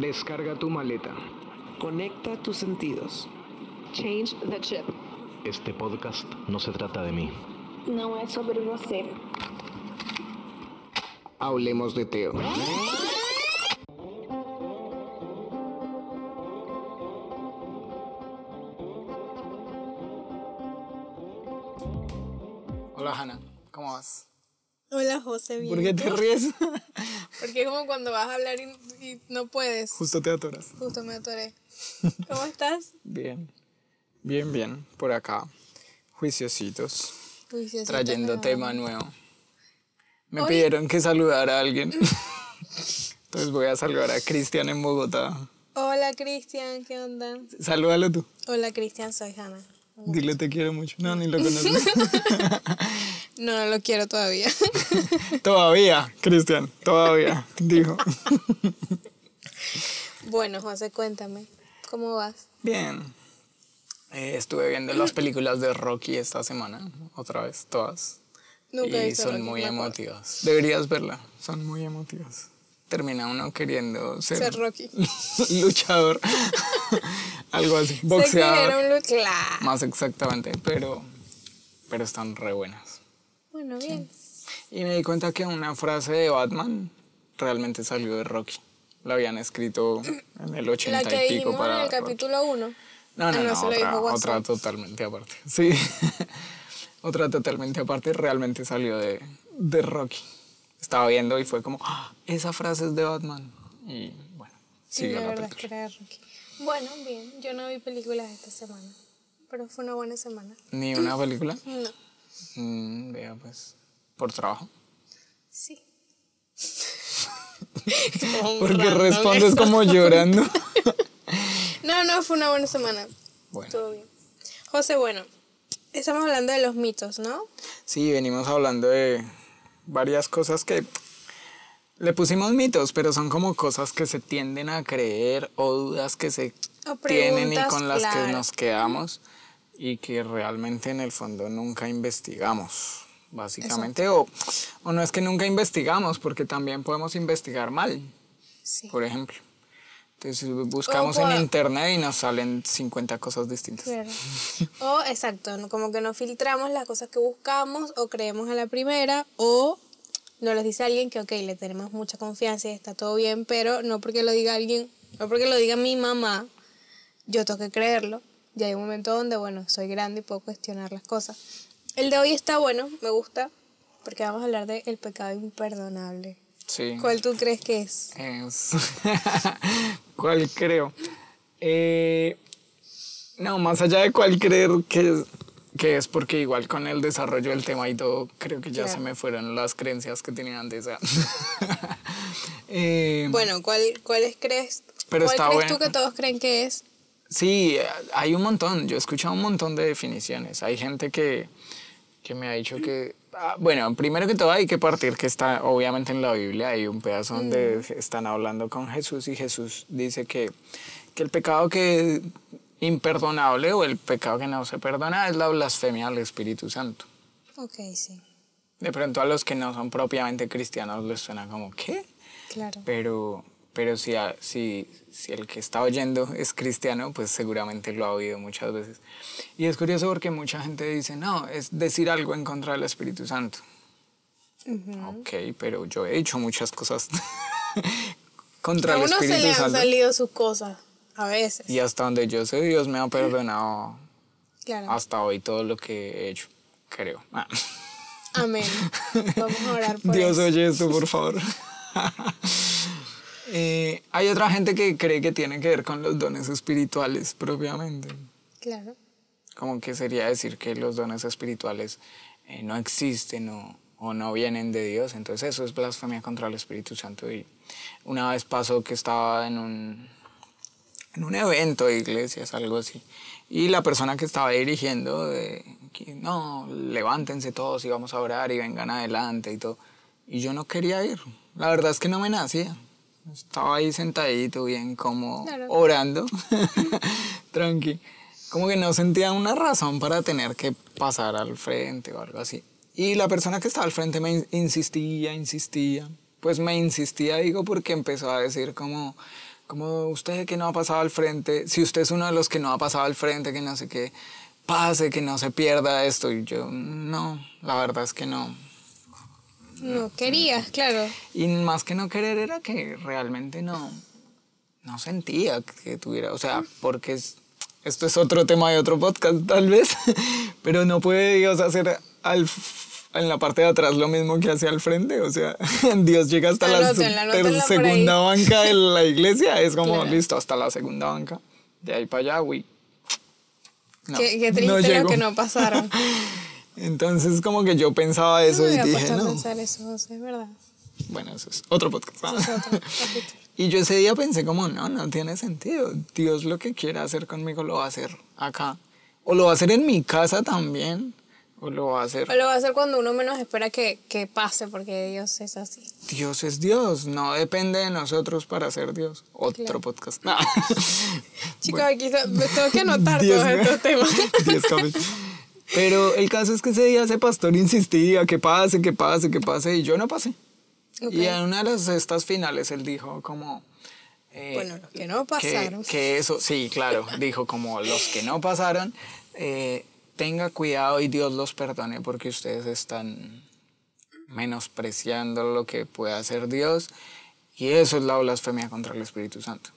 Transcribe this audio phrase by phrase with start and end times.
[0.00, 1.14] Descarga tu maleta.
[1.78, 3.26] Conecta tus sentidos.
[3.94, 4.84] Change the chip.
[5.42, 7.32] Este podcast no se trata de mí.
[7.86, 9.06] Não é sobre você.
[11.38, 12.34] Hablemos de Teo.
[22.94, 23.40] Hola Hanna,
[23.72, 24.28] ¿cómo vas?
[24.90, 25.74] Hola José, bien.
[25.74, 26.50] ¿Por qué te ríes?
[27.40, 28.66] Porque es como cuando vas a hablar y,
[29.06, 29.90] y no puedes.
[29.92, 30.66] Justo te atoras.
[30.78, 31.54] Justo me atoré.
[32.28, 32.92] ¿Cómo estás?
[33.04, 33.50] Bien,
[34.22, 35.46] bien, bien, por acá.
[36.12, 37.12] Juiciositos,
[37.50, 39.06] Juiciosito, trayendo tema nuevo.
[40.30, 41.92] Me Hoy- pidieron que saludara a alguien.
[43.26, 45.48] Entonces voy a saludar a Cristian en Bogotá.
[45.74, 47.38] Hola Cristian, ¿qué onda?
[47.60, 48.24] Salúdalo tú.
[48.48, 49.60] Hola Cristian, soy Hannah.
[50.06, 50.96] Dile te quiero mucho.
[51.00, 51.84] No, ni lo conoces.
[53.38, 54.48] No, no lo quiero todavía.
[55.42, 57.98] todavía, Cristian, todavía, dijo.
[60.30, 61.46] Bueno, José, cuéntame,
[61.90, 62.48] ¿cómo vas?
[62.62, 63.02] Bien.
[64.12, 68.20] Eh, estuve viendo las películas de Rocky esta semana, otra vez, todas.
[68.72, 70.40] Nunca he y son Rocky, muy emotivas.
[70.42, 72.48] Deberías verla, son muy emotivas.
[72.88, 74.88] Termina uno queriendo ser, Ser Rocky.
[75.60, 76.20] luchador,
[77.52, 79.02] algo así, boxeador.
[79.02, 79.56] Claro.
[79.62, 81.02] más exactamente, pero,
[81.90, 83.00] pero están re buenas.
[83.52, 84.08] Bueno, bien.
[84.70, 86.90] Y me di cuenta que una frase de Batman
[87.38, 88.58] realmente salió de Rocky.
[89.06, 90.02] La habían escrito
[90.40, 92.66] en el 80 La que y pico dijimos en para el capítulo 1.
[92.66, 92.72] No,
[93.16, 95.32] no, Ah, no, no, otra, otra totalmente aparte.
[95.46, 95.70] Sí,
[97.02, 99.20] otra totalmente aparte realmente salió de,
[99.58, 100.18] de Rocky.
[100.80, 103.50] Estaba viendo y fue como, "Ah, esa frase es de Batman.
[103.86, 104.54] Y bueno,
[104.88, 105.76] sigue la la verdad es que película.
[105.80, 106.20] era de Rocky.
[106.60, 107.32] Bueno, bien.
[107.40, 108.88] Yo no vi películas esta semana.
[109.48, 110.54] Pero fue una buena semana.
[110.72, 111.56] ¿Ni una película?
[111.64, 111.90] No.
[112.56, 113.76] Mm, vea, pues,
[114.16, 114.68] por trabajo.
[115.50, 115.80] Sí.
[118.58, 120.44] Porque respondes como llorando.
[121.82, 123.06] No, no, fue una buena semana.
[123.52, 124.04] Bueno, Todo bien.
[124.72, 125.22] José, bueno,
[125.92, 127.44] estamos hablando de los mitos, ¿no?
[127.84, 129.24] sí, venimos hablando de
[129.86, 130.84] varias cosas que
[131.98, 136.30] le pusimos mitos, pero son como cosas que se tienden a creer o dudas que
[136.30, 136.52] se
[137.06, 139.20] tienen y con las que nos quedamos
[139.78, 143.05] y que realmente en el fondo nunca investigamos,
[143.36, 144.08] básicamente.
[144.08, 144.26] O,
[144.82, 148.00] o no es que nunca investigamos, porque también podemos investigar mal,
[148.62, 148.88] Sí.
[148.88, 149.36] por ejemplo.
[150.18, 153.84] Entonces buscamos en internet y nos salen 50 cosas distintas.
[153.84, 154.10] Claro.
[154.80, 159.26] O exacto, como que no filtramos las cosas que buscamos o creemos a la primera
[159.36, 159.78] o
[160.40, 163.82] nos les dice alguien que, ok, le tenemos mucha confianza y está todo bien, pero
[163.82, 166.46] no porque lo diga alguien, no porque lo diga mi mamá,
[167.26, 168.22] yo tengo que creerlo.
[168.58, 171.36] Y hay un momento donde, bueno, soy grande y puedo cuestionar las cosas.
[171.96, 173.50] El de hoy está bueno, me gusta,
[174.04, 176.36] porque vamos a hablar de el pecado imperdonable.
[176.66, 176.96] Sí.
[177.00, 178.10] ¿Cuál tú crees que es?
[178.16, 178.70] Es-
[180.16, 180.92] ¿Cuál creo?
[181.60, 182.36] Eh,
[183.38, 185.22] no, más allá de cuál creer que,
[185.78, 188.98] que es, porque igual con el desarrollo del tema y todo, creo que ya Claro.
[188.98, 190.86] se me fueron las creencias que tenía antes.
[190.88, 190.98] ah.
[192.68, 194.82] Eh, Bueno, ¿cuál, cuáles crees?
[195.08, 195.78] Pero ¿Cuál está crees bueno.
[195.78, 196.82] tú que todos creen que es?
[197.30, 197.78] Sí,
[198.12, 198.88] hay un montón.
[198.88, 200.64] Yo he escuchado un montón de definiciones.
[200.64, 201.48] Hay gente que,
[202.26, 203.14] que me ha dicho que...
[203.34, 206.88] ah, bueno, primero que todo hay que partir que está, obviamente en la Biblia hay
[206.88, 210.50] un pedazo donde están hablando con Jesús y Jesús dice que,
[211.14, 212.20] que el pecado que
[212.80, 217.04] imperdonable o el pecado que no se perdona es la blasfemia al Espíritu Santo.
[217.54, 218.20] Ok, sí,
[218.80, 222.04] De pronto a los que no son propiamente cristianos les suena como, ¿qué?
[222.48, 222.82] claro.
[222.84, 223.44] Pero,
[223.76, 228.12] pero si, a- si, si el que está oyendo es cristiano, pues seguramente lo ha
[228.12, 229.00] oído muchas veces.
[229.58, 233.26] Y es curioso porque mucha gente dice, no, es decir algo en contra del Espíritu
[233.26, 233.58] Santo.
[235.06, 235.28] Ok,
[235.58, 237.08] pero yo he hecho muchas cosas
[238.62, 239.78] contra A el uno se Espíritu le han Santo.
[239.78, 240.78] salido sus cosas,
[241.14, 241.68] a veces.
[241.70, 243.96] Y hasta donde yo sé, Dios me ha perdonado
[244.64, 244.90] Claro.
[244.90, 246.48] hasta hoy todo lo que he hecho,
[246.88, 247.22] creo.
[247.32, 247.46] Ah.
[248.34, 248.64] Amén.
[249.36, 250.46] Vamos a orar por Dios eso.
[250.46, 251.36] oye esto, por favor.
[253.48, 258.08] Eh, hay otra gente que cree que tiene que ver con los dones espirituales propiamente.
[258.60, 258.96] Claro.
[259.54, 261.98] Como que sería decir que los dones espirituales
[262.46, 265.14] eh, no existen o, o no vienen de Dios.
[265.14, 267.30] Entonces eso es blasfemia contra el Espíritu Santo.
[267.30, 267.46] Y
[268.04, 270.08] una vez pasó que estaba en un,
[271.14, 273.02] en un evento de iglesias, algo así.
[273.48, 275.64] Y la persona que estaba dirigiendo, de,
[276.16, 279.78] no, levántense todos y vamos a orar y vengan adelante y todo.
[280.26, 281.20] Y yo no quería ir.
[281.54, 282.76] La verdad es que no me nacía.
[283.32, 285.66] Estaba ahí sentadito, bien como Claro.
[285.68, 286.26] orando,
[287.50, 287.98] tranqui.
[288.50, 292.62] Como que no sentía una razón para tener que pasar al frente o algo así.
[292.94, 296.08] Y la persona que estaba al frente me in- insistía, insistía.
[296.40, 299.16] Pues me insistía, digo, porque empezó a decir como,
[299.66, 302.60] como usted que no ha pasado al frente, si usted es uno de los que
[302.60, 304.12] no ha pasado al frente, que no sé qué,
[304.64, 306.30] pase, que no se pierda esto.
[306.30, 308.54] Y yo, no, la verdad es que no.
[309.80, 311.08] No querías, claro.
[311.34, 313.90] Y más que no querer era que realmente no,
[314.82, 317.36] no sentía que tuviera, o sea, porque es-
[317.84, 319.90] esto es otro tema de otro podcast tal vez,
[320.62, 322.48] pero no puede Dios hacer al,
[323.14, 325.56] en la parte de atrás lo mismo que hace al frente, o sea,
[325.96, 330.10] Dios llega hasta la segunda banca de la iglesia, es como, Claro.
[330.10, 331.38] listo, hasta la segunda banca,
[331.82, 332.62] de ahí para allá.
[334.08, 335.08] No, qué, qué no triste lo llego.
[335.08, 335.90] que no pasaron.
[336.76, 340.46] Entonces como que yo pensaba No eso me y dije, no, pensar eso, es verdad.
[341.08, 342.22] bueno, eso es otro podcast.
[342.24, 342.80] Eso es otro.
[343.58, 345.90] Y yo ese día pensé como, no, no tiene sentido.
[346.14, 348.76] Dios lo que quiera hacer conmigo lo va a hacer acá.
[349.24, 351.14] O lo va a hacer en mi casa también.
[351.58, 352.30] O lo va a hacer...
[352.30, 355.56] O lo va a hacer cuando uno menos espera que, que pase, porque Dios es
[355.56, 355.82] así.
[356.10, 359.24] Dios es Dios, no depende de nosotros para ser Dios.
[359.32, 359.80] Otro Claro.
[359.80, 360.22] podcast.
[361.60, 364.10] Chicos, aquí so- me tengo que anotar Diez todos estos temas.
[364.44, 364.62] Diez.
[365.74, 369.40] Pero el caso es que ese día ese pastor insistía que pase, que pase, que
[369.40, 370.32] pase, y yo no pasé.
[371.00, 373.62] Y en una de las estas finales él dijo como...
[374.32, 375.84] eh, Bueno, los que no pasaron.
[375.84, 378.94] Que, eso, sí, claro, dijo como los que no pasaron,
[379.34, 379.84] eh,
[380.16, 383.42] tenga cuidado y Dios los perdone porque ustedes están
[384.28, 386.88] menospreciando lo que puede hacer Dios
[387.56, 389.70] y eso es la blasfemia contra el Espíritu Santo.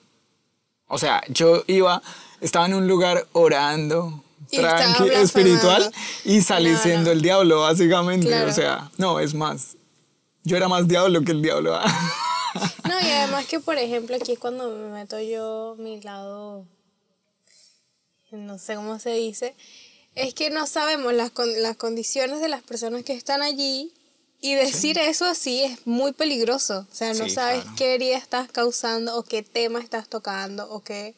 [0.87, 2.01] O sea, yo iba,
[2.41, 4.23] estaba en un lugar orando,
[4.57, 5.91] tranqui, espiritual,
[6.25, 8.27] y salí siendo el diablo, básicamente.
[8.27, 8.49] Claro.
[8.49, 9.77] O sea, no, es más.
[10.43, 11.75] Yo era más diablo que el diablo.
[11.75, 12.11] ¿ah?
[12.87, 16.65] No, y además que, por ejemplo, aquí es cuando me meto yo mi lado,
[18.31, 19.55] no sé cómo se dice,
[20.15, 23.93] es que no sabemos las, con- las condiciones de las personas que están allí
[24.41, 26.87] y decir eso así es muy peligroso.
[26.91, 27.75] O sea, no Sí, sabes claro.
[27.77, 31.15] qué herida estás causando o qué tema estás tocando o qué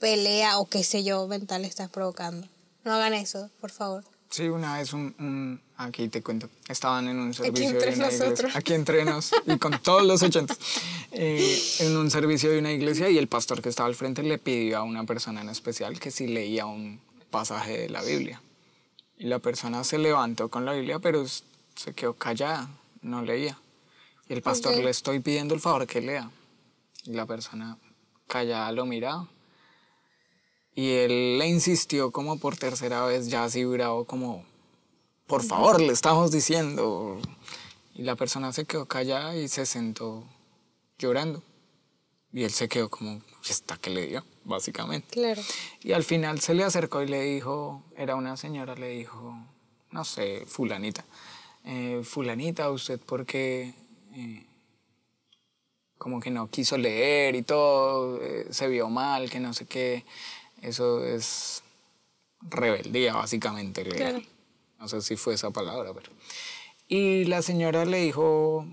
[0.00, 2.48] pelea o qué sé yo mental estás provocando.
[2.84, 4.02] No hagan eso, por favor.
[4.30, 8.06] Sí, una vez un, un- aquí te cuento, estaban en un servicio entre de una
[8.06, 8.38] nosotros.
[8.38, 10.56] iglesia, aquí entre nos y con todos los ochentas,
[11.10, 14.38] eh, en un servicio de una iglesia y el pastor que estaba al frente le
[14.38, 17.00] pidió a una persona en especial que si leía un
[17.30, 18.40] pasaje de la Biblia.
[19.18, 21.26] Y la persona se levantó con la Biblia, pero
[21.74, 22.68] se quedó callada,
[23.02, 23.58] no leía.
[24.28, 24.84] Y el pastor Ok.
[24.84, 26.30] le estoy pidiendo el favor que lea.
[27.04, 27.76] Y la persona
[28.28, 29.26] callada lo miraba.
[30.80, 34.46] Y él le insistió como por tercera vez, ya así bravo, como,
[35.26, 37.20] por favor, le estamos diciendo.
[37.94, 40.24] Y la persona se quedó callada y se sentó
[40.98, 41.42] llorando.
[42.32, 44.24] Y él se quedó como, ¿está que le dio?
[44.44, 45.06] Básicamente.
[45.10, 45.42] Claro.
[45.82, 49.36] Y al final se le acercó y le dijo, era una señora, le dijo,
[49.90, 51.04] no sé, fulanita,
[51.66, 53.74] eh, fulanita, ¿usted por qué
[54.14, 54.46] eh,
[55.98, 60.06] como que no quiso leer y todo, eh, se vio mal, que no sé qué?
[60.62, 61.62] Eso es
[62.42, 63.82] rebeldía, básicamente.
[63.84, 64.20] Claro.
[64.78, 66.10] No sé si fue esa palabra, pero...
[66.88, 68.66] Y la señora le dijo,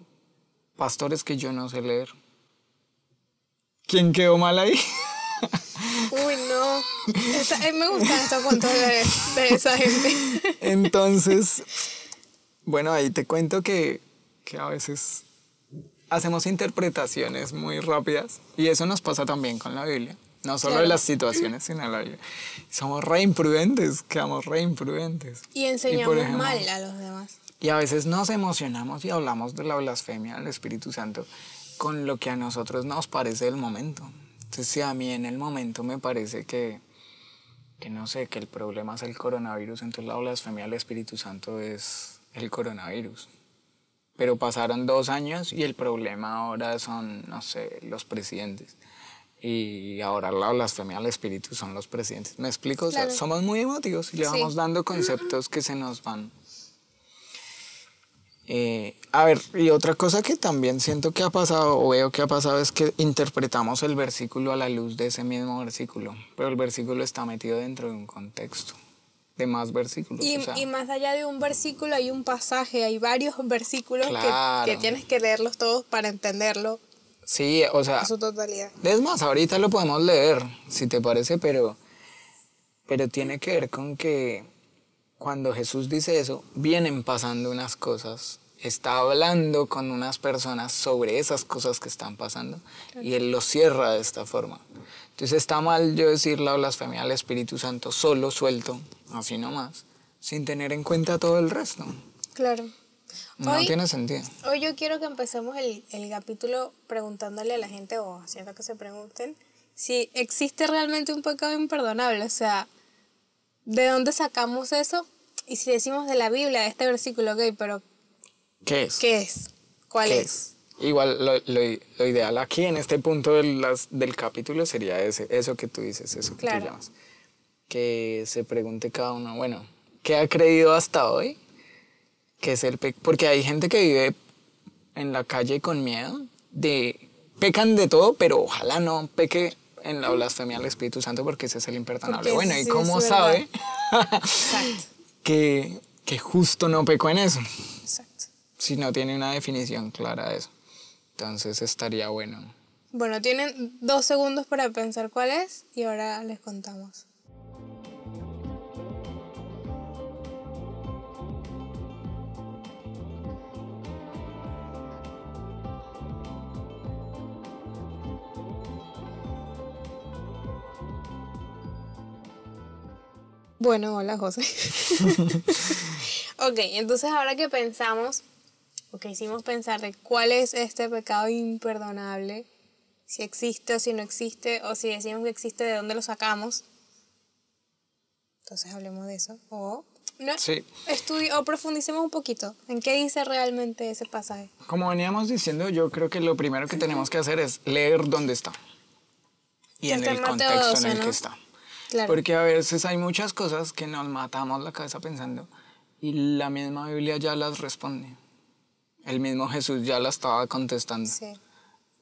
[0.76, 2.10] pastores que yo no sé leer.
[3.86, 4.74] ¿Quién quedó mal ahí?
[6.12, 7.14] Uy, no.
[7.40, 10.58] Esa- eh, me gustan estos cuentos de, de esa gente.
[10.62, 11.64] Entonces,
[12.66, 14.02] bueno, ahí te cuento que,
[14.44, 15.24] que a veces
[16.10, 20.18] hacemos interpretaciones muy rápidas y eso nos pasa también con la Biblia.
[20.48, 20.90] No solo de Claro.
[20.90, 22.20] las situaciones, sino de la Biblia.
[22.72, 25.42] Somos re imprudentes, quedamos re imprudentes.
[25.54, 27.40] Y enseñamos por ejemplo, mal a los demás.
[27.60, 31.26] Y a veces nos emocionamos y hablamos de la blasfemia del Espíritu Santo
[31.78, 34.10] con lo que a nosotros nos parece del momento.
[34.38, 36.80] Entonces, si a mí en el momento me parece que,
[37.80, 41.60] que no sé, que el problema es el coronavirus, entonces la blasfemia del Espíritu Santo
[41.60, 43.28] es el coronavirus.
[44.16, 48.78] Pero pasaron dos años y el problema ahora son, no sé, los presidentes.
[49.42, 52.40] Y ahora la blasfemia al Espíritu son los presidentes.
[52.40, 52.88] ¿Me explico?
[52.88, 53.18] O sea, Claro.
[53.18, 54.32] somos muy emotivos y le Sí.
[54.32, 56.32] vamos dando conceptos que se nos van
[58.50, 62.22] eh, a ver, y otra cosa que también siento que ha pasado o veo que
[62.22, 66.48] ha pasado es que interpretamos el versículo a la luz de ese mismo versículo, pero
[66.48, 68.74] el versículo está metido dentro de un contexto
[69.36, 70.24] de más versículos.
[70.26, 74.06] Y, o sea, y más allá de un versículo hay un pasaje, hay varios versículos
[74.08, 74.66] que- Claro.
[74.66, 76.80] que, tienes que leerlos todos para entenderlo
[77.28, 78.72] sí, o sea, su totalidad.
[78.82, 81.76] es más, ahorita lo podemos leer, si te parece, pero,
[82.88, 84.46] pero tiene que ver con que
[85.18, 91.44] cuando Jesús dice eso, vienen pasando unas cosas, está hablando con unas personas sobre esas
[91.44, 92.60] cosas que están pasando
[93.02, 94.60] y Él lo cierra de esta forma.
[95.12, 98.80] Entonces está mal yo decir la blasfemia al Espíritu Santo solo suelto,
[99.14, 99.86] así nomás,
[100.20, 101.86] sin tener en cuenta todo el resto.
[102.34, 102.66] Claro.
[103.38, 104.22] No Hoy- tiene sentido.
[104.50, 108.64] Hoy yo quiero que empecemos el, el capítulo preguntándole a la gente o haciendo que
[108.64, 109.36] se pregunten
[109.76, 112.24] si existe realmente un pecado imperdonable.
[112.24, 112.68] O sea,
[113.66, 115.06] ¿de dónde sacamos eso?
[115.46, 117.82] Y si decimos de la Biblia, de este versículo, ok, pero
[118.66, 118.98] ¿Qué es?
[118.98, 119.50] ¿qué es?
[119.88, 120.54] ¿Cuál ¿Qué es?
[120.80, 125.28] Igual lo, lo- lo ideal aquí en este punto del, las- del capítulo sería ese,
[125.30, 126.60] eso que tú dices, eso que Claro.
[126.60, 126.92] tú llamas.
[127.68, 129.66] Que se pregunte cada uno, bueno,
[130.04, 131.38] ¿qué ha creído hasta hoy?
[132.40, 134.16] Que es el pe- Porque hay gente que vive
[134.96, 140.10] en la calle con miedo de pecan de todo, pero ojalá no peque en la
[140.10, 142.32] blasfemia al Espíritu Santo porque ese es el imperdonable.
[142.32, 143.48] Bueno, ese ¿y sí cómo sabe
[145.24, 147.40] que, que justo no pecó en eso?
[147.82, 148.26] exacto.
[148.58, 150.50] Si no tiene una definición clara de eso.
[151.12, 152.54] Entonces estaría bueno.
[152.92, 157.06] Bueno, tienen dos segundos para pensar cuál es y ahora les contamos.
[173.60, 174.42] Bueno, hola José.
[176.38, 178.24] ok, entonces ahora que pensamos,
[178.92, 182.46] o que hicimos pensar de cuál es este pecado imperdonable,
[183.06, 186.66] si existe o si no existe, o si decimos que existe, de dónde lo sacamos.
[188.42, 189.38] Entonces hablemos de eso.
[189.50, 189.84] O,
[190.20, 190.64] no, Sí.
[191.36, 194.50] o profundicemos un poquito en qué dice realmente ese pasaje.
[194.68, 198.34] Como veníamos diciendo, yo creo que lo primero que tenemos que hacer es leer dónde
[198.34, 198.54] está.
[199.80, 201.04] Y en el Mateo contexto 12, en el ¿no?
[201.06, 201.38] que está.
[201.90, 202.08] Claro.
[202.08, 205.48] Porque a veces hay muchas cosas que nos matamos la cabeza pensando
[206.02, 208.10] y la misma Biblia ya las responde.
[209.06, 211.10] El mismo Jesús ya la estaba contestando.
[211.10, 211.34] Sí.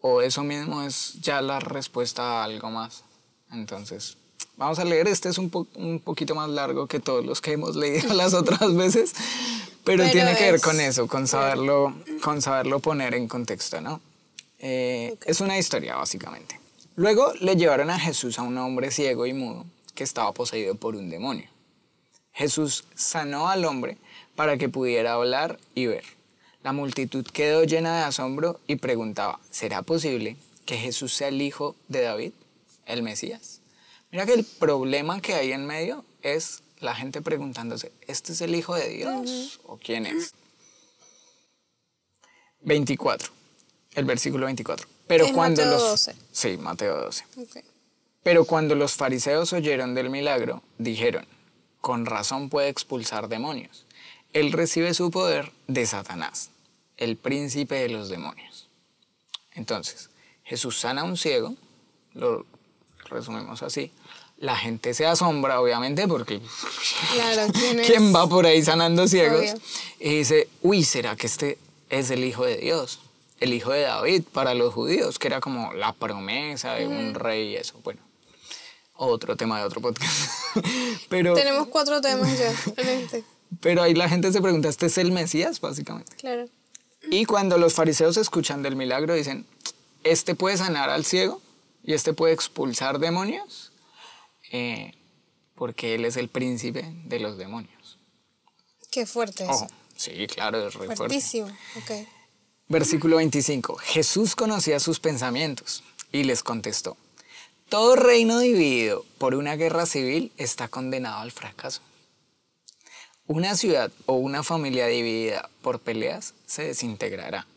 [0.01, 3.03] O eso mismo es ya la respuesta a algo más.
[3.51, 4.17] Entonces,
[4.57, 5.07] vamos a leer.
[5.07, 8.33] Este es un, po- un poquito más largo que todos los que hemos leído las
[8.41, 9.13] otras veces,
[9.83, 13.81] pero, Pero tiene que ver es- con eso, con saberlo, con saberlo poner en contexto,
[13.81, 14.01] ¿no?
[14.59, 16.59] Eh, Es una historia, básicamente.
[16.95, 20.95] Luego le llevaron a Jesús a un hombre ciego y mudo que estaba poseído por
[20.95, 21.49] un demonio.
[22.33, 23.97] Jesús sanó al hombre
[24.35, 26.03] para que pudiera hablar y ver.
[26.63, 30.35] La multitud quedó llena de asombro y preguntaba, ¿será posible
[30.65, 32.33] que Jesús sea el hijo de David,
[32.85, 33.61] el Mesías?
[34.11, 38.53] Mira que el problema que hay en medio es la gente preguntándose, ¿este es el
[38.55, 40.33] hijo de Dios o quién es?
[42.61, 43.31] 24,
[43.93, 44.87] el versículo 24.
[45.07, 46.15] Pero Es cuando Mateo los 12.
[46.31, 47.25] Sí, Mateo 12.
[47.37, 47.74] Ok.
[48.25, 51.27] Pero cuando los fariseos oyeron del milagro, dijeron,
[51.79, 53.85] con razón puede expulsar demonios.
[54.33, 56.49] Él recibe su poder de Satanás,
[56.97, 58.67] el príncipe de los demonios.
[59.53, 60.09] Entonces,
[60.43, 61.53] Jesús sana a un ciego,
[62.15, 62.47] lo
[63.11, 63.91] resumimos así.
[64.39, 66.41] La gente se asombra, obviamente, porque
[67.13, 67.77] Claro, ¿quién?
[67.85, 69.51] ¿quién va por ahí sanando ciegos?
[69.51, 69.61] Obvio.
[69.99, 71.59] Y dice, uy, ¿será que este
[71.91, 73.01] es el hijo de Dios?
[73.39, 77.49] El hijo de David para los judíos, que era como la promesa de un rey
[77.49, 77.79] y eso.
[77.83, 78.01] Bueno,
[78.95, 80.29] otro tema de otro podcast.
[81.09, 83.23] pero, Tenemos cuatro temas ya en este.
[83.59, 86.15] pero ahí la gente se pregunta, ¿este es el Mesías, básicamente?
[86.17, 86.47] Claro.
[87.09, 89.45] Y cuando los fariseos escuchan del milagro, dicen,
[90.03, 91.41] ¿este puede sanar al ciego?
[91.83, 93.71] ¿Y este puede expulsar demonios?
[94.51, 94.93] Eh,
[95.55, 97.99] porque él es el príncipe de los demonios.
[98.91, 99.53] Qué fuerte eso.
[99.53, 100.95] Ojo, sí, claro, es re fuerte.
[100.95, 101.47] Fuertísimo.
[101.47, 102.07] Ok.
[102.67, 103.75] Versículo 25.
[103.75, 106.97] Jesús conocía sus pensamientos y les contestó,
[107.69, 111.81] todo reino dividido por una guerra civil está condenado al fracaso.
[113.27, 117.47] Una ciudad o una familia dividida por peleas se desintegrará.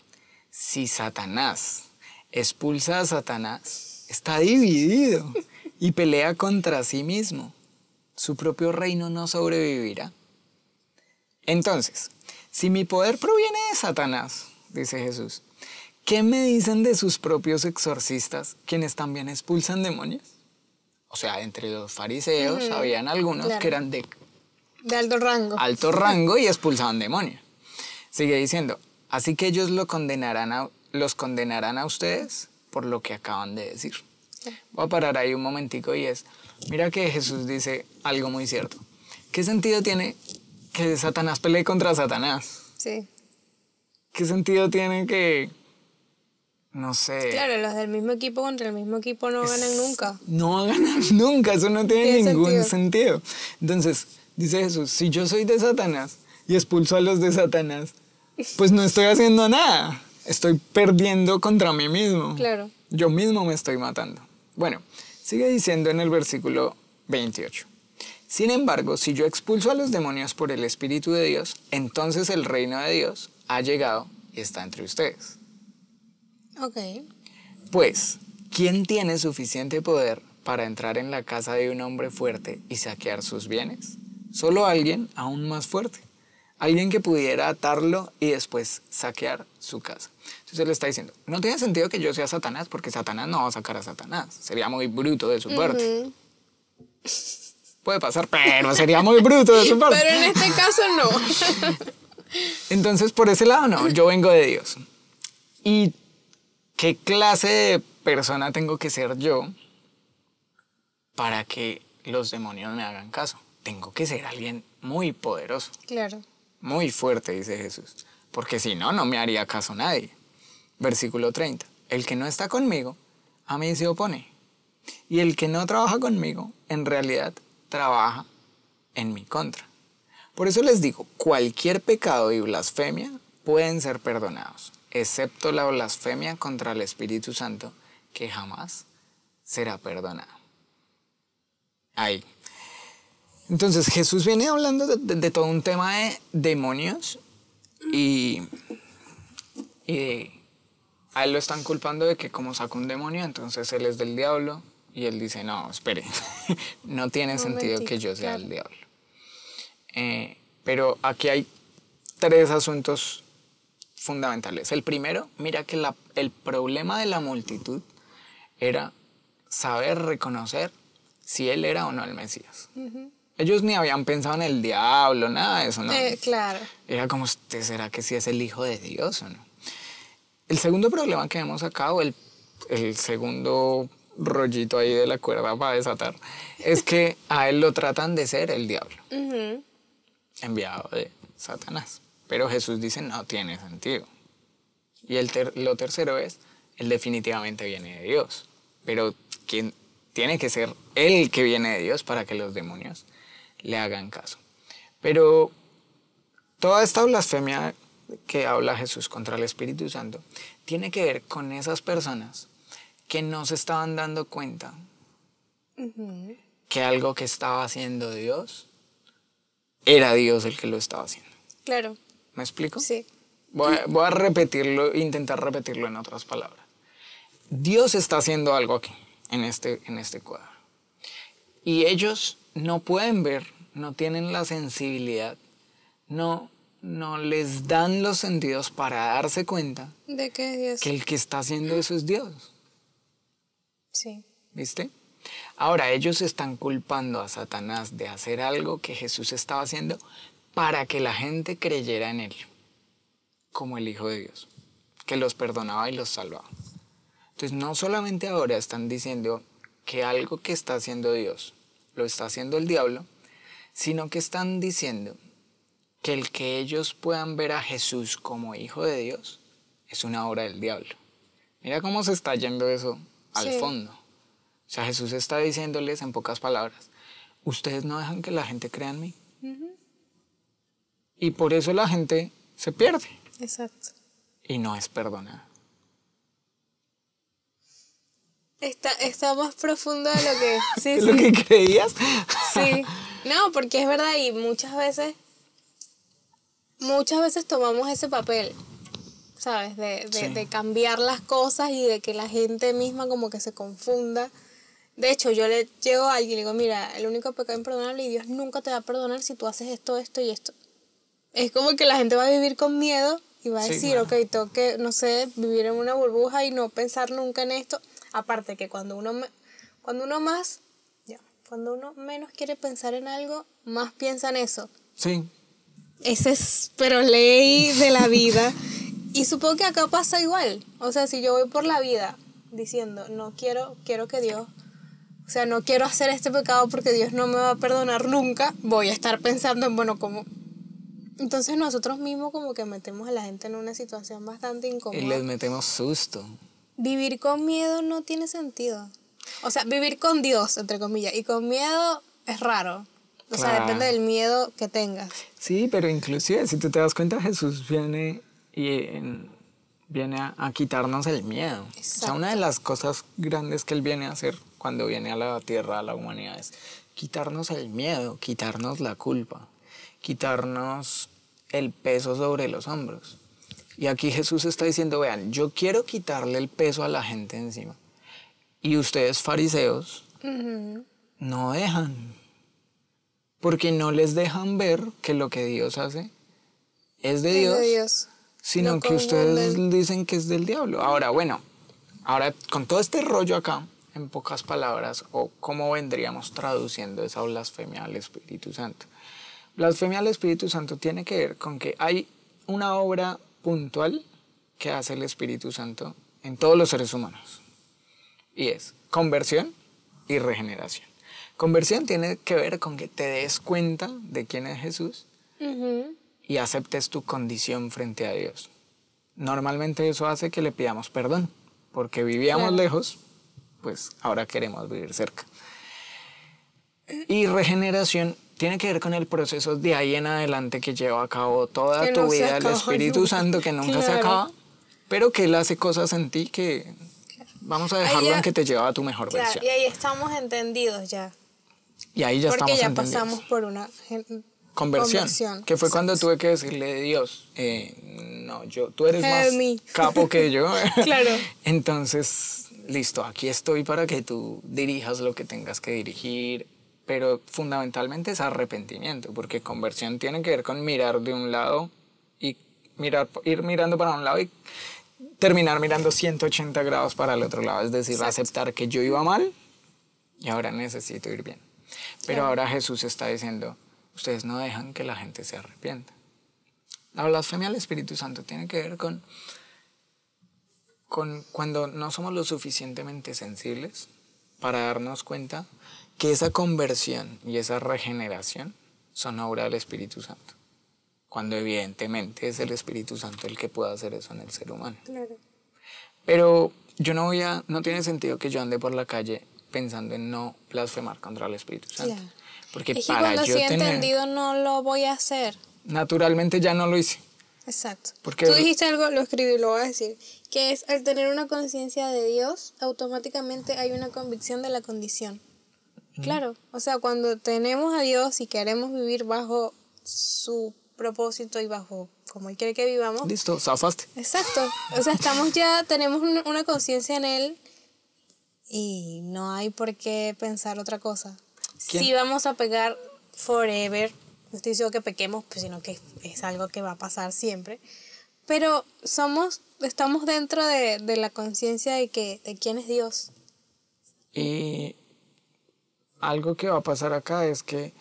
[0.50, 1.84] Si Satanás
[2.32, 5.32] expulsa a Satanás, está dividido
[5.78, 7.52] y pelea contra sí mismo.
[8.16, 10.12] Su propio reino no sobrevivirá.
[11.44, 12.10] Entonces,
[12.50, 15.42] si mi poder proviene de Satanás, dice Jesús,
[16.08, 20.22] ¿qué me dicen de sus propios exorcistas, quienes también expulsan demonios?
[21.08, 23.60] O sea, entre los fariseos habían algunos claro.
[23.60, 24.04] que eran de
[24.84, 25.58] De alto rango.
[25.58, 27.40] alto rango y expulsaban demonios.
[28.10, 28.78] Sigue diciendo,
[29.10, 33.66] así que ellos lo condenarán a- los condenarán a ustedes por lo que acaban de
[33.70, 33.92] decir.
[34.72, 36.24] Voy a parar ahí un momentico y es,
[36.70, 38.78] mira que Jesús dice algo muy cierto.
[39.30, 40.16] ¿Qué sentido tiene
[40.72, 42.62] que Satanás pelee contra Satanás?
[42.78, 43.06] Sí.
[44.12, 45.50] ¿Qué sentido tiene que,
[46.72, 50.18] no sé, Claro, los del mismo equipo contra el mismo equipo no ganan nunca.
[50.26, 52.64] no ganar nunca, eso no tiene Tiene ningún sentido.
[52.64, 53.22] sentido.
[53.60, 54.06] Entonces,
[54.36, 57.94] dice Jesús, si yo soy de Satanás y expulso a los de Satanás,
[58.56, 62.34] pues no estoy haciendo nada, estoy perdiendo contra mí mismo.
[62.36, 62.70] Claro.
[62.90, 64.20] Yo mismo me estoy matando.
[64.54, 64.80] Bueno,
[65.22, 66.76] sigue diciendo en el versículo
[67.08, 67.66] 28.
[68.28, 72.44] Sin embargo, si yo expulso a los demonios por el Espíritu de Dios, entonces el
[72.44, 75.37] reino de Dios ha llegado y está entre ustedes.
[76.60, 76.76] Ok.
[77.70, 78.18] Pues,
[78.50, 83.22] ¿quién tiene suficiente poder para entrar en la casa de un hombre fuerte y saquear
[83.22, 83.98] sus bienes?
[84.32, 86.00] Solo alguien aún más fuerte.
[86.58, 90.10] Alguien que pudiera atarlo y después saquear su casa.
[90.40, 93.42] Entonces él le está diciendo, no tiene sentido que yo sea Satanás porque Satanás no
[93.42, 94.34] va a sacar a Satanás.
[94.40, 96.10] Sería muy bruto de su parte.
[97.84, 99.98] Puede pasar, pero sería muy bruto de su parte.
[100.02, 101.76] Pero en este caso no.
[102.70, 104.76] Entonces, por ese lado, no, yo vengo de Dios.
[105.62, 105.94] ¿Y
[106.78, 109.48] qué clase de persona tengo que ser yo
[111.16, 113.36] para que los demonios me hagan caso?
[113.64, 116.22] Tengo que ser alguien muy poderoso, claro.
[116.60, 120.10] muy fuerte, dice Jesús, porque si no, no me haría caso nadie.
[120.78, 121.66] Versículo 30.
[121.88, 122.96] El que no está conmigo,
[123.44, 124.28] a mí se opone.
[125.08, 127.34] Y el que no trabaja conmigo, en realidad,
[127.68, 128.24] trabaja
[128.94, 129.66] en mi contra.
[130.36, 133.10] Por eso les digo, cualquier pecado y blasfemia
[133.42, 137.72] pueden ser perdonados, excepto la blasfemia contra el Espíritu Santo,
[138.12, 138.84] que jamás
[139.44, 140.38] será perdonada.
[141.94, 142.24] Ahí.
[143.50, 147.18] Entonces Jesús viene hablando de, de- de todo un tema de demonios
[147.92, 148.42] y,
[149.86, 150.40] y de-
[151.14, 154.14] a él lo están culpando de que como sacó un demonio, entonces él es del
[154.14, 154.62] diablo
[154.94, 156.04] y él dice, no, espere,
[156.84, 158.76] no tiene sentido que yo sea el diablo.
[159.94, 161.46] Eh, pero aquí hay
[162.20, 163.24] tres asuntos
[164.00, 164.72] fundamentales.
[164.72, 167.80] El primero, mira que la- el problema de la multitud
[168.58, 168.92] era
[169.48, 170.70] saber reconocer
[171.24, 172.68] si él era o no el Mesías.
[173.36, 175.92] Ellos ni habían pensado en el diablo, nada de eso, ¿no?
[175.92, 176.58] Eh, claro.
[176.88, 179.38] Era como, ¿usted será que sí es el hijo de Dios o no?
[180.48, 182.14] El segundo problema que vemos acá, o el,
[182.70, 186.14] el segundo rollito ahí de la cuerda para desatar,
[186.58, 188.96] es que a él lo tratan de ser el diablo,
[190.40, 192.00] enviado de Satanás.
[192.28, 194.06] Pero Jesús dice, no tiene sentido.
[195.06, 196.38] Y el ter- lo tercero es,
[196.76, 198.48] él definitivamente viene de Dios.
[198.84, 199.14] Pero
[199.46, 199.72] quien
[200.12, 203.04] tiene que ser él que viene de Dios para que los demonios
[203.60, 204.38] le hagan caso.
[205.00, 205.50] Pero
[206.58, 207.74] toda esta blasfemia
[208.26, 210.20] que habla Jesús contra el Espíritu Santo
[210.64, 212.48] tiene que ver con esas personas
[213.06, 214.74] que no se estaban dando cuenta
[216.68, 218.66] que algo que estaba haciendo Dios
[219.86, 221.30] era Dios el que lo estaba haciendo.
[221.64, 221.96] Claro.
[222.38, 222.78] ¿Me explico?
[222.78, 223.04] Sí.
[223.50, 226.64] Voy a, voy a repetirlo, intentar repetirlo en otras palabras.
[227.50, 228.92] Dios está haciendo algo aquí,
[229.32, 230.46] en este, en este cuadro.
[231.64, 235.36] Y ellos no pueden ver, no tienen la sensibilidad,
[236.06, 236.48] no,
[236.80, 240.80] no les dan los sentidos para darse cuenta ¿De qué Dios?
[240.80, 242.52] que el que está haciendo eso es Dios.
[243.90, 244.24] Sí.
[244.52, 244.90] ¿Viste?
[245.56, 249.98] Ahora ellos están culpando a Satanás de hacer algo que Jesús estaba haciendo
[250.54, 252.34] para que la gente creyera en él,
[253.52, 254.48] como el Hijo de Dios,
[255.06, 256.48] que los perdonaba y los salvaba.
[257.30, 259.42] Entonces no solamente ahora están diciendo
[259.84, 261.54] que algo que está haciendo Dios
[261.94, 263.04] lo está haciendo el diablo,
[263.72, 265.16] sino que están diciendo
[266.02, 269.40] que el que ellos puedan ver a Jesús como Hijo de Dios
[269.88, 270.94] es una obra del diablo.
[271.60, 272.98] Mira cómo se está yendo eso
[273.34, 273.58] al Sí.
[273.58, 273.90] fondo.
[273.92, 276.90] O sea, Jesús está diciéndoles en pocas palabras,
[277.44, 279.14] ustedes no dejan que la gente crea en mí.
[281.18, 283.06] Y por eso la gente se pierde
[283.40, 283.88] Exacto.
[284.44, 285.44] y no es perdonada.
[288.60, 290.58] Está, está más profundo de lo que...
[290.80, 291.10] Sí, ¿Es sí.
[291.10, 291.92] lo que creías?
[292.52, 292.82] Sí,
[293.24, 295.14] no, porque es verdad y muchas veces,
[296.80, 298.52] muchas veces tomamos ese papel,
[299.36, 299.76] ¿sabes?
[299.76, 300.28] De, de, Sí.
[300.34, 304.28] de cambiar las cosas y de que la gente misma como que se confunda.
[304.96, 308.02] De hecho, yo le llego a alguien y le digo, mira, el único pecado imperdonable
[308.02, 310.52] y Dios nunca te va a perdonar si tú haces esto, esto y esto.
[311.32, 313.90] Es como que la gente va a vivir con miedo y va a Sí, decir,
[313.92, 314.04] claro.
[314.04, 317.80] ok, tengo que, no sé, vivir en una burbuja y no pensar nunca en esto.
[318.12, 319.12] Aparte que cuando uno,
[319.82, 320.60] cuando uno más,
[321.06, 324.68] ya, cuando uno menos quiere pensar en algo, más piensa en eso.
[324.94, 325.24] Sí,
[326.02, 328.52] Ese es, pero ley de la vida.
[329.12, 330.64] Y supongo que acá pasa igual.
[330.80, 332.16] O sea, si yo voy por la vida
[332.50, 334.46] diciendo, no quiero, quiero que Dios,
[335.26, 338.54] o sea, no quiero hacer este pecado porque Dios no me va a perdonar nunca,
[338.62, 340.24] voy a estar pensando en, bueno, como...
[341.18, 345.02] Entonces nosotros mismos como que metemos a la gente en una situación bastante y incómoda.
[345.02, 346.24] les metemos susto.
[346.76, 348.88] Vivir con miedo no tiene sentido.
[349.42, 352.86] O sea, vivir con Dios, entre comillas, y con miedo es raro.
[353.30, 353.64] O sea, Claro.
[353.66, 355.10] depende del miedo que tengas.
[355.38, 358.22] Sí, pero inclusive si tú te das cuenta, Jesús viene
[358.54, 359.28] y en-
[359.88, 361.62] viene a, a quitarnos el miedo.
[361.78, 365.16] O sea, una de las cosas grandes que Él viene a hacer cuando viene a
[365.16, 366.52] la tierra, a la humanidad, es
[366.94, 369.46] quitarnos el miedo, quitarnos la culpa,
[370.00, 371.08] quitarnos
[371.50, 373.18] el peso sobre los hombros.
[373.76, 377.76] Y aquí Jesús está diciendo, vean, yo quiero quitarle el peso a la gente encima.
[378.60, 380.04] Y ustedes fariseos
[381.18, 382.14] no dejan.
[383.40, 386.10] Porque no les dejan ver que lo que Dios hace
[387.02, 388.08] es de Es Dios, de Dios.
[388.42, 390.82] sino que ustedes dicen que es del diablo.
[390.82, 391.40] Ahora, bueno,
[392.02, 397.84] ahora con todo este rollo acá, en pocas palabras, o cómo vendríamos traduciendo esa blasfemia
[397.84, 398.86] al Espíritu Santo.
[399.58, 402.06] Blasfemia al Espíritu Santo tiene que ver con que hay
[402.46, 404.04] una obra puntual
[404.56, 407.40] que hace el Espíritu Santo en todos los seres humanos.
[408.36, 409.52] Y es conversión
[410.06, 410.86] y regeneración.
[411.36, 415.06] Conversión tiene que ver con que te des cuenta de quién es Jesús
[416.22, 418.50] y aceptes tu condición frente a Dios.
[419.16, 421.28] Normalmente eso hace que le pidamos perdón,
[421.72, 422.56] porque vivíamos Claro.
[422.62, 422.98] lejos,
[423.60, 425.24] pues ahora queremos vivir cerca.
[427.08, 431.08] Y regeneración tiene que ver con el proceso de ahí en adelante que lleva a
[431.08, 433.10] cabo toda Que tu no se vida el Espíritu nunca.
[433.10, 433.98] Santo, que nunca se Claro.
[433.98, 434.30] acaba,
[434.88, 436.72] pero que Él hace cosas en ti que
[437.42, 439.44] vamos a dejarlo ya- en que te lleva a tu mejor Claro, versión.
[439.44, 441.12] y ahí estamos entendidos ya.
[441.94, 442.94] Y ahí ya porque estamos ya entendidos.
[443.02, 443.68] pasamos por una
[444.54, 447.74] conversión, conversión, que fue cuando tuve que decirle Dios eh,
[448.26, 449.28] no yo tú eres más
[449.72, 450.52] capo que yo
[450.84, 451.10] Claro.
[451.44, 456.46] entonces listo aquí estoy para que tú dirijas lo que tengas que dirigir
[456.88, 461.70] pero fundamentalmente es arrepentimiento porque conversión tiene que ver con mirar de un lado
[462.18, 462.36] y
[462.76, 464.30] mirar ir mirando para un lado y
[465.20, 469.32] terminar mirando 180 grados para el otro lado es decir aceptar que yo iba mal
[470.20, 471.38] y ahora necesito ir bien.
[472.06, 473.56] Pero ahora Jesús está diciendo,
[473.94, 475.92] ustedes no dejan que la gente se arrepienta.
[476.94, 479.02] La blasfemia al Espíritu Santo tiene que ver con,
[480.88, 483.88] con cuando no somos lo suficientemente sensibles
[484.40, 485.46] para darnos cuenta
[485.98, 488.54] que esa conversión y esa regeneración
[488.92, 490.34] son obra del Espíritu Santo.
[491.08, 494.76] Cuando evidentemente es el Espíritu Santo el que puede hacer eso en el ser humano.
[494.84, 495.16] Claro.
[496.04, 499.94] Pero yo no voy a, no tiene sentido que yo ande por la calle pensando
[499.94, 501.94] en no blasfemar contra el Espíritu Santo.
[501.94, 502.08] Claro.
[502.52, 505.36] Porque Es que para cuando yo sí he tener, entendido no lo voy a hacer.
[505.64, 506.98] naturalmente ya no lo hice.
[507.46, 507.90] Exacto.
[508.02, 509.96] Porque- Tú dijiste algo, lo escribí y lo voy a decir,
[510.30, 515.20] que es al tener una conciencia de Dios, automáticamente hay una convicción de la condición.
[516.02, 521.88] Claro, o sea, cuando tenemos a Dios y queremos vivir bajo su propósito y bajo
[522.08, 523.84] como Él quiere que vivamos, Listo, zafaste.
[523.96, 524.48] Exacto.
[524.78, 527.38] O sea, estamos ya, tenemos una, conciencia en él
[528.48, 531.16] y no hay por qué pensar otra cosa.
[531.58, 532.78] Sí vamos a pegar
[533.12, 533.92] forever.
[534.30, 537.60] No estoy diciendo que pequemos, pues, sino que es algo que va a pasar siempre.
[538.26, 543.10] Pero somos, estamos dentro de, de la conciencia de que, de quién es Dios.
[544.12, 544.76] Y
[546.00, 547.72] algo que va a pasar acá es que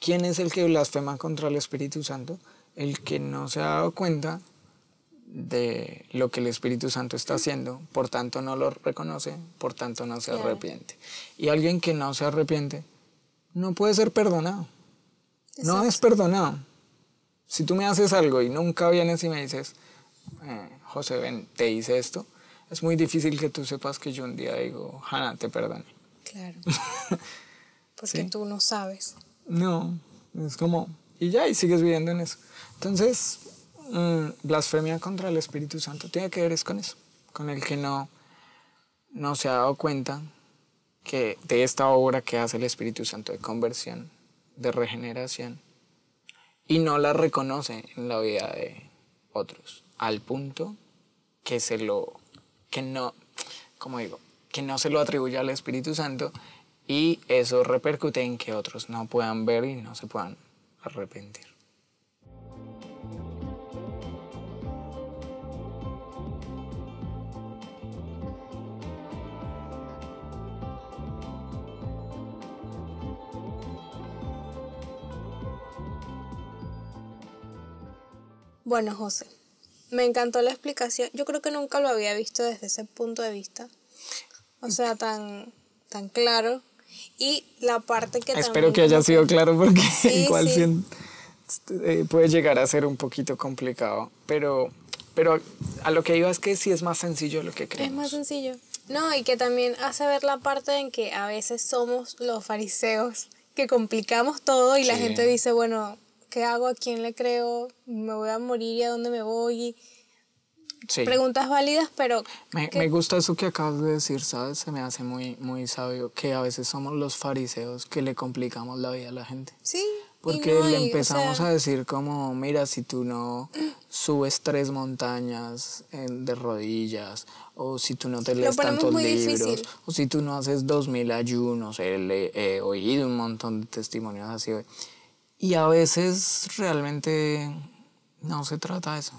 [0.00, 2.38] ¿quién es el que blasfema contra el Espíritu Santo?
[2.74, 4.40] El que no se ha dado cuenta
[5.26, 10.06] de lo que el Espíritu Santo está haciendo, por tanto no lo reconoce, por tanto
[10.06, 10.98] no se arrepiente.
[11.38, 12.84] Y alguien que no se arrepiente
[13.54, 14.66] no puede ser perdonado.
[15.58, 16.58] No es perdonado.
[17.46, 19.74] Si tú me haces algo y nunca vienes y me dices,
[20.42, 22.26] eh, José, ven, te hice esto,
[22.70, 25.84] es muy difícil que tú sepas que yo un día digo, Hanna, te perdone.
[26.24, 26.58] Claro.
[27.96, 28.28] Porque Sí.
[28.30, 29.14] tú no sabes.
[29.46, 29.98] No,
[30.44, 30.88] es como,
[31.20, 32.38] y ya, y sigues viviendo en eso.
[32.74, 33.38] Entonces,
[33.90, 36.96] mm, blasfemia contra el Espíritu Santo tiene que ver es con eso,
[37.32, 38.08] con el que no,
[39.10, 40.20] no se ha dado cuenta
[41.04, 44.10] que de esta obra que hace el Espíritu Santo de conversión,
[44.56, 45.60] de regeneración,
[46.66, 48.88] y no la reconoce en la vida de
[49.32, 50.76] otros, al punto
[51.44, 52.12] que se lo,
[52.70, 53.14] que no,
[53.78, 54.18] como digo,
[54.52, 56.30] que no se lo atribuye al Espíritu Santo
[56.86, 60.36] y eso repercute en que otros no puedan ver y no se puedan
[60.82, 61.46] arrepentir.
[78.64, 79.26] Bueno, José,
[79.90, 81.10] me encantó la explicación.
[81.12, 83.68] Yo creo que nunca lo había visto desde ese punto de vista.
[84.62, 85.52] O sea, tan,
[85.90, 86.62] tan claro.
[87.18, 90.64] Y la parte que Espero que haya sido claro porque Sí, igual sí.
[91.84, 94.70] eh, puede llegar a ser un poquito complicado, pero,
[95.14, 95.40] pero
[95.84, 97.96] a lo que iba es que sí es más sencillo lo que Es creemos.
[97.96, 98.56] más sencillo.
[98.88, 103.28] No, y que también hace ver la parte en que a veces somos los fariseos
[103.54, 105.96] que complicamos todo y la gente dice, bueno,
[106.30, 106.66] ¿qué hago?
[106.66, 107.68] ¿A quién le creo?
[107.86, 108.78] ¿Me voy a morir?
[108.78, 109.76] ¿Y a dónde me voy?
[110.88, 111.04] Sí.
[111.04, 114.58] Preguntas válidas, pero Me, me gusta eso que acabas de decir, ¿sabes?
[114.58, 118.78] Se me hace muy, muy sabio que a veces somos los fariseos que le complicamos
[118.80, 119.52] la vida a la gente.
[119.62, 119.84] sí,
[120.20, 123.50] Porque no, le y, o empezamos sea- a decir como, mira, si tú no
[123.88, 129.68] subes tres montañas en- de rodillas, o si tú no te lees tantos libros, difícil.
[129.84, 134.28] o si tú no haces dos mil ayunos, he, he oído un montón de testimonios
[134.30, 134.52] así.
[135.38, 137.52] Y a veces realmente
[138.20, 139.14] no se trata de eso.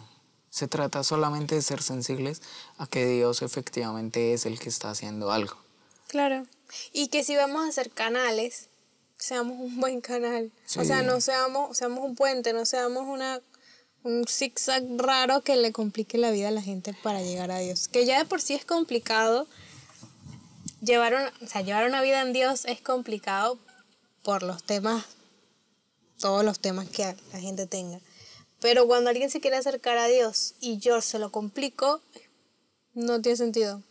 [0.54, 2.44] Se trata solamente de ser sensibles
[2.78, 5.58] a que Dios efectivamente es el que está haciendo algo.
[6.06, 6.46] Claro.
[6.92, 8.70] Y que si vamos a hacer canales,
[9.18, 10.52] seamos un buen canal.
[10.78, 13.42] O sea, no seamos, seamos un puente, no seamos una
[14.04, 17.88] un zigzag raro que le complique la vida a la gente para llegar a Dios.
[17.88, 19.48] Que ya de por sí es complicado.
[20.82, 23.58] Llevar una, o sea, llevar una vida en Dios es complicado
[24.22, 25.04] por los temas,
[26.20, 28.00] todos los temas que la gente tenga.
[28.63, 31.99] Pero cuando alguien se quiere acercar a Dios y yo se lo complico,
[32.93, 33.82] no tiene sentido.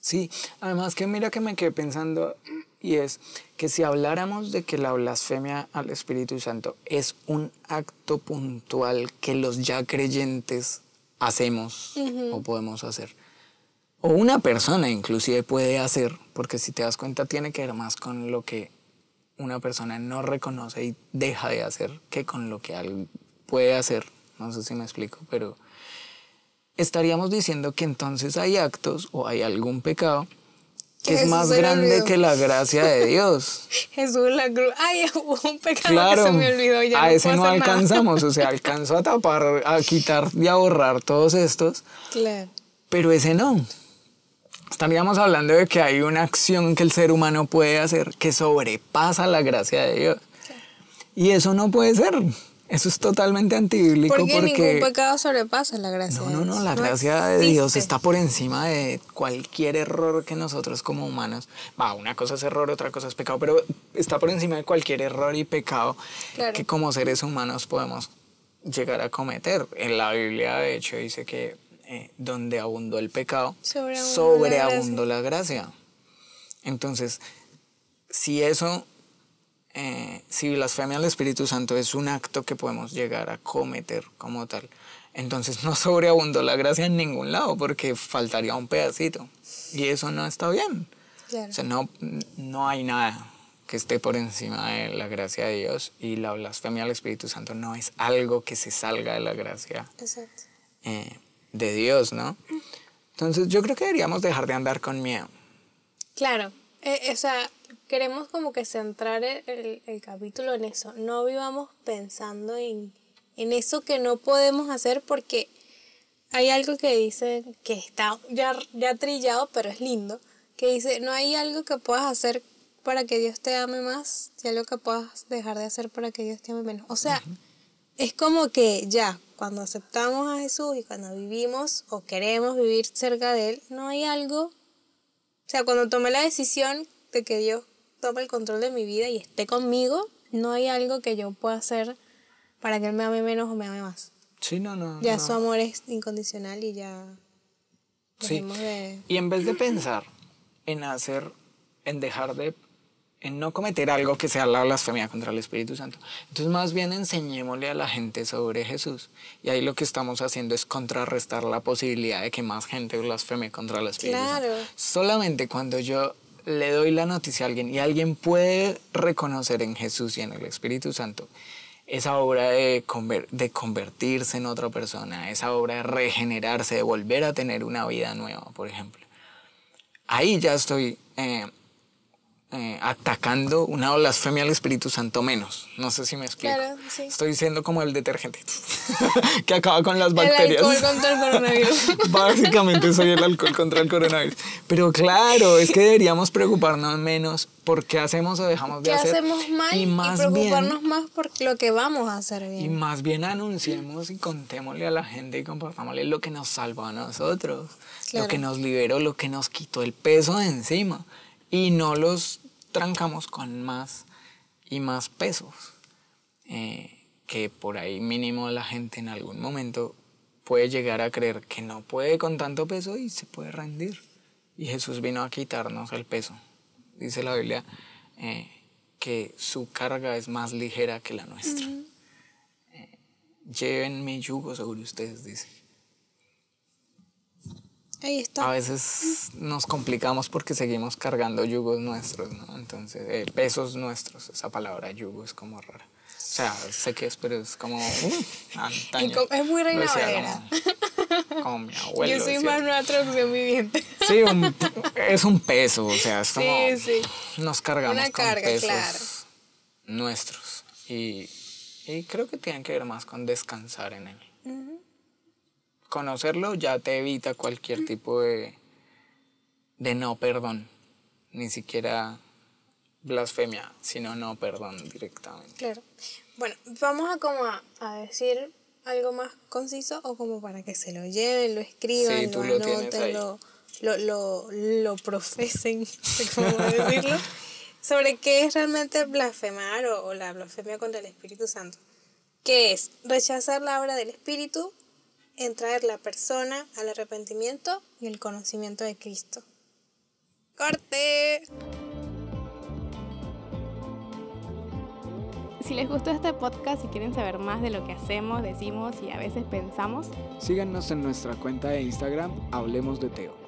[0.00, 2.34] Sí, además que mira que me quedé pensando
[2.80, 3.20] y es
[3.58, 9.34] que si habláramos de que la blasfemia al Espíritu Santo es un acto puntual que
[9.34, 10.80] los ya creyentes
[11.18, 11.94] hacemos
[12.32, 13.14] o podemos hacer,
[14.00, 17.96] o una persona inclusive puede hacer, porque si te das cuenta tiene que ver más
[17.96, 18.70] con lo que
[19.36, 23.08] una persona no reconoce y deja de hacer que con lo que al-
[23.46, 24.06] puede hacer.
[24.42, 25.56] No sé si me explico, pero
[26.76, 30.26] estaríamos diciendo que entonces hay actos o hay algún pecado
[31.02, 33.66] que es más grande que la gracia de Dios.
[33.90, 34.72] Jesús la cruz.
[34.78, 36.82] Ay, hubo un pecado Claro, que se me olvidó.
[36.84, 37.50] Ya a no ese no nada.
[37.52, 42.48] alcanzamos, o sea, alcanzó a tapar, a quitar y a borrar todos estos, Claro.
[42.88, 43.64] pero ese no.
[44.70, 49.26] Estaríamos hablando de que hay una acción que el ser humano puede hacer que sobrepasa
[49.26, 50.18] la gracia de Dios.
[51.14, 52.14] Y eso no puede ser.
[52.72, 54.52] Eso es totalmente antibíblico Porque, porque...
[54.54, 58.66] ningún pecado sobrepasa la gracia No, no, no, la gracia de Dios está por encima
[58.66, 63.14] de cualquier error que nosotros como humanos, va, una cosa es error, otra cosa es
[63.14, 65.98] pecado, pero está por encima de cualquier error y pecado
[66.34, 66.54] Claro.
[66.54, 68.08] que como seres humanos podemos
[68.64, 69.66] llegar a cometer.
[69.76, 71.56] En la Biblia, de hecho, dice que
[71.88, 75.70] eh, donde abundó el pecado, Sobreabundó la sobreabundó la gracia.
[76.62, 77.20] Entonces,
[78.08, 78.86] si eso,
[79.74, 84.46] eh, si blasfemia al Espíritu Santo es un acto que podemos llegar a cometer como
[84.46, 84.68] tal,
[85.14, 89.28] entonces no sobreabundó la gracia en ningún lado porque faltaría un pedacito.
[89.72, 90.86] Y eso no está bien.
[91.28, 91.50] Claro.
[91.50, 91.88] O sea, no,
[92.36, 93.32] no hay nada
[93.66, 97.54] que esté por encima de la gracia de Dios y la blasfemia al Espíritu Santo
[97.54, 99.90] no es algo que se salga de la gracia
[100.84, 101.16] eh,
[101.52, 102.36] de Dios, ¿no?
[103.12, 105.26] Entonces yo creo que deberíamos dejar de andar con miedo.
[106.14, 106.52] Claro.
[106.82, 107.48] Eh, o sea,
[107.88, 110.92] queremos como que centrar el, el- el capítulo en eso.
[110.94, 112.92] No vivamos pensando en,
[113.36, 115.48] en eso que no podemos hacer porque
[116.30, 120.18] hay algo que dice que está ya, ya trillado, pero es lindo,
[120.56, 122.42] que dice, no hay algo que puedas hacer
[122.82, 126.24] para que Dios te ame más y algo que puedas dejar de hacer para que
[126.24, 126.86] Dios te ame menos.
[126.88, 127.22] O sea,
[127.98, 133.32] es como que ya, cuando aceptamos a Jesús y cuando vivimos o queremos vivir cerca
[133.34, 134.52] de Él, no hay algo, o
[135.46, 137.64] sea, cuando tomé la decisión de que Dios
[138.00, 141.56] tome el control de mi vida y esté conmigo, no hay algo que yo pueda
[141.56, 141.96] hacer
[142.60, 144.12] para que Él me ame menos o me ame más.
[144.40, 145.00] Sí, no, no.
[145.02, 145.24] Ya no.
[145.26, 147.04] su amor es incondicional y ya
[148.20, 148.40] Sí.
[148.40, 148.98] de...
[149.08, 150.04] Y en vez de pensar
[150.66, 151.32] en hacer,
[151.84, 152.54] en dejar de,
[153.20, 155.98] en no cometer algo que sea la blasfemia contra el Espíritu Santo,
[156.28, 159.10] entonces más bien enseñémosle a la gente sobre Jesús.
[159.42, 163.50] Y ahí lo que estamos haciendo es contrarrestar la posibilidad de que más gente blasfeme
[163.50, 164.46] contra el Espíritu Claro.
[164.56, 164.70] Santo.
[164.76, 170.18] Solamente cuando yo le doy la noticia a alguien y alguien puede reconocer en Jesús
[170.18, 171.28] y en el Espíritu Santo
[171.86, 177.24] esa obra de, conver- de convertirse en otra persona, esa obra de regenerarse, de volver
[177.24, 179.04] a tener una vida nueva, por ejemplo.
[180.06, 181.46] Ahí ya estoy eh,
[182.52, 185.68] eh, atacando una blasfemia al Espíritu Santo menos.
[185.78, 186.54] No sé si me explico.
[186.54, 187.02] Claro, sí.
[187.04, 188.40] Estoy siendo como el detergente
[189.46, 190.62] que acaba con las El bacterias.
[190.62, 191.86] alcohol contra el coronavirus.
[192.10, 194.36] Básicamente soy el alcohol contra el coronavirus.
[194.66, 199.12] Pero claro, es que deberíamos preocuparnos menos por qué hacemos o dejamos de ¿Qué hacer.
[199.16, 202.76] hacemos mal y, más preocuparnos bien, más por lo que vamos a hacer y bien?
[202.76, 206.92] más bien anunciemos y contémosle a la gente y compartámosle lo que nos salvó a
[206.92, 207.70] nosotros,
[208.10, 208.24] Claro.
[208.24, 211.04] lo que nos liberó, lo que nos quitó el peso de encima.
[211.50, 212.40] Y no los
[212.72, 214.06] trancamos con más
[214.68, 215.54] y más pesos.
[216.46, 219.94] Eh, que por ahí mínimo la gente en algún momento
[220.44, 224.02] puede llegar a creer que no puede con tanto peso y se puede rendir.
[224.58, 226.38] Y Jesús vino a quitarnos el peso.
[226.98, 227.64] Dice la Biblia
[228.18, 228.50] eh,
[228.98, 231.66] que su carga es más ligera que la nuestra.
[232.74, 232.98] Eh,
[233.50, 235.48] lleven mi yugo sobre ustedes, dice.
[238.02, 238.48] Ahí está.
[238.48, 242.56] A veces nos complicamos porque seguimos cargando yugos nuestros, ¿no?
[242.58, 245.86] Entonces, eh, pesos nuestros, esa palabra yugo es como rara.
[246.18, 248.22] sea, sé que es, pero es como uh,
[248.56, 249.20] antaño.
[249.30, 250.42] Es muy Reina Valera.
[251.28, 252.12] Como, como mi abuelo.
[252.16, 252.50] Yo soy decía.
[252.50, 253.84] más nueva traducción viviente.
[254.08, 254.54] Sí, un-
[254.96, 257.02] es un peso, o sea, es como Sí, sí.
[257.42, 258.98] nos cargamos Una con carga, pesos claro.
[259.86, 261.28] nuestros y,
[261.86, 264.18] y creo que tienen que ver más con descansar en él.
[265.92, 268.54] Conocerlo ya te evita cualquier tipo de,
[269.76, 270.66] de no perdón,
[271.32, 272.18] ni siquiera
[273.02, 275.52] blasfemia, sino no perdón directamente.
[275.54, 275.82] Claro.
[276.38, 278.50] Bueno, vamos a como a, a decir
[278.86, 283.12] algo más conciso o como para que se lo lleven, lo escriban, Sí, lo anoten,
[283.12, 283.38] lo,
[283.82, 287.18] lo, lo, lo profesen, no sé cómo decirlo,
[287.82, 291.76] sobre qué es realmente blasfemar o, o la blasfemia contra el Espíritu Santo.
[292.44, 294.72] Que es rechazar la obra del Espíritu
[295.36, 299.42] en traer la persona al arrepentimiento y el conocimiento de Cristo.
[300.56, 301.42] ¡Corte!
[305.64, 309.10] Si les gustó este podcast y quieren saber más de lo que hacemos, decimos y
[309.10, 310.08] a veces pensamos,
[310.40, 313.41] Síganos en nuestra cuenta de Instagram, Hablemos de Teo.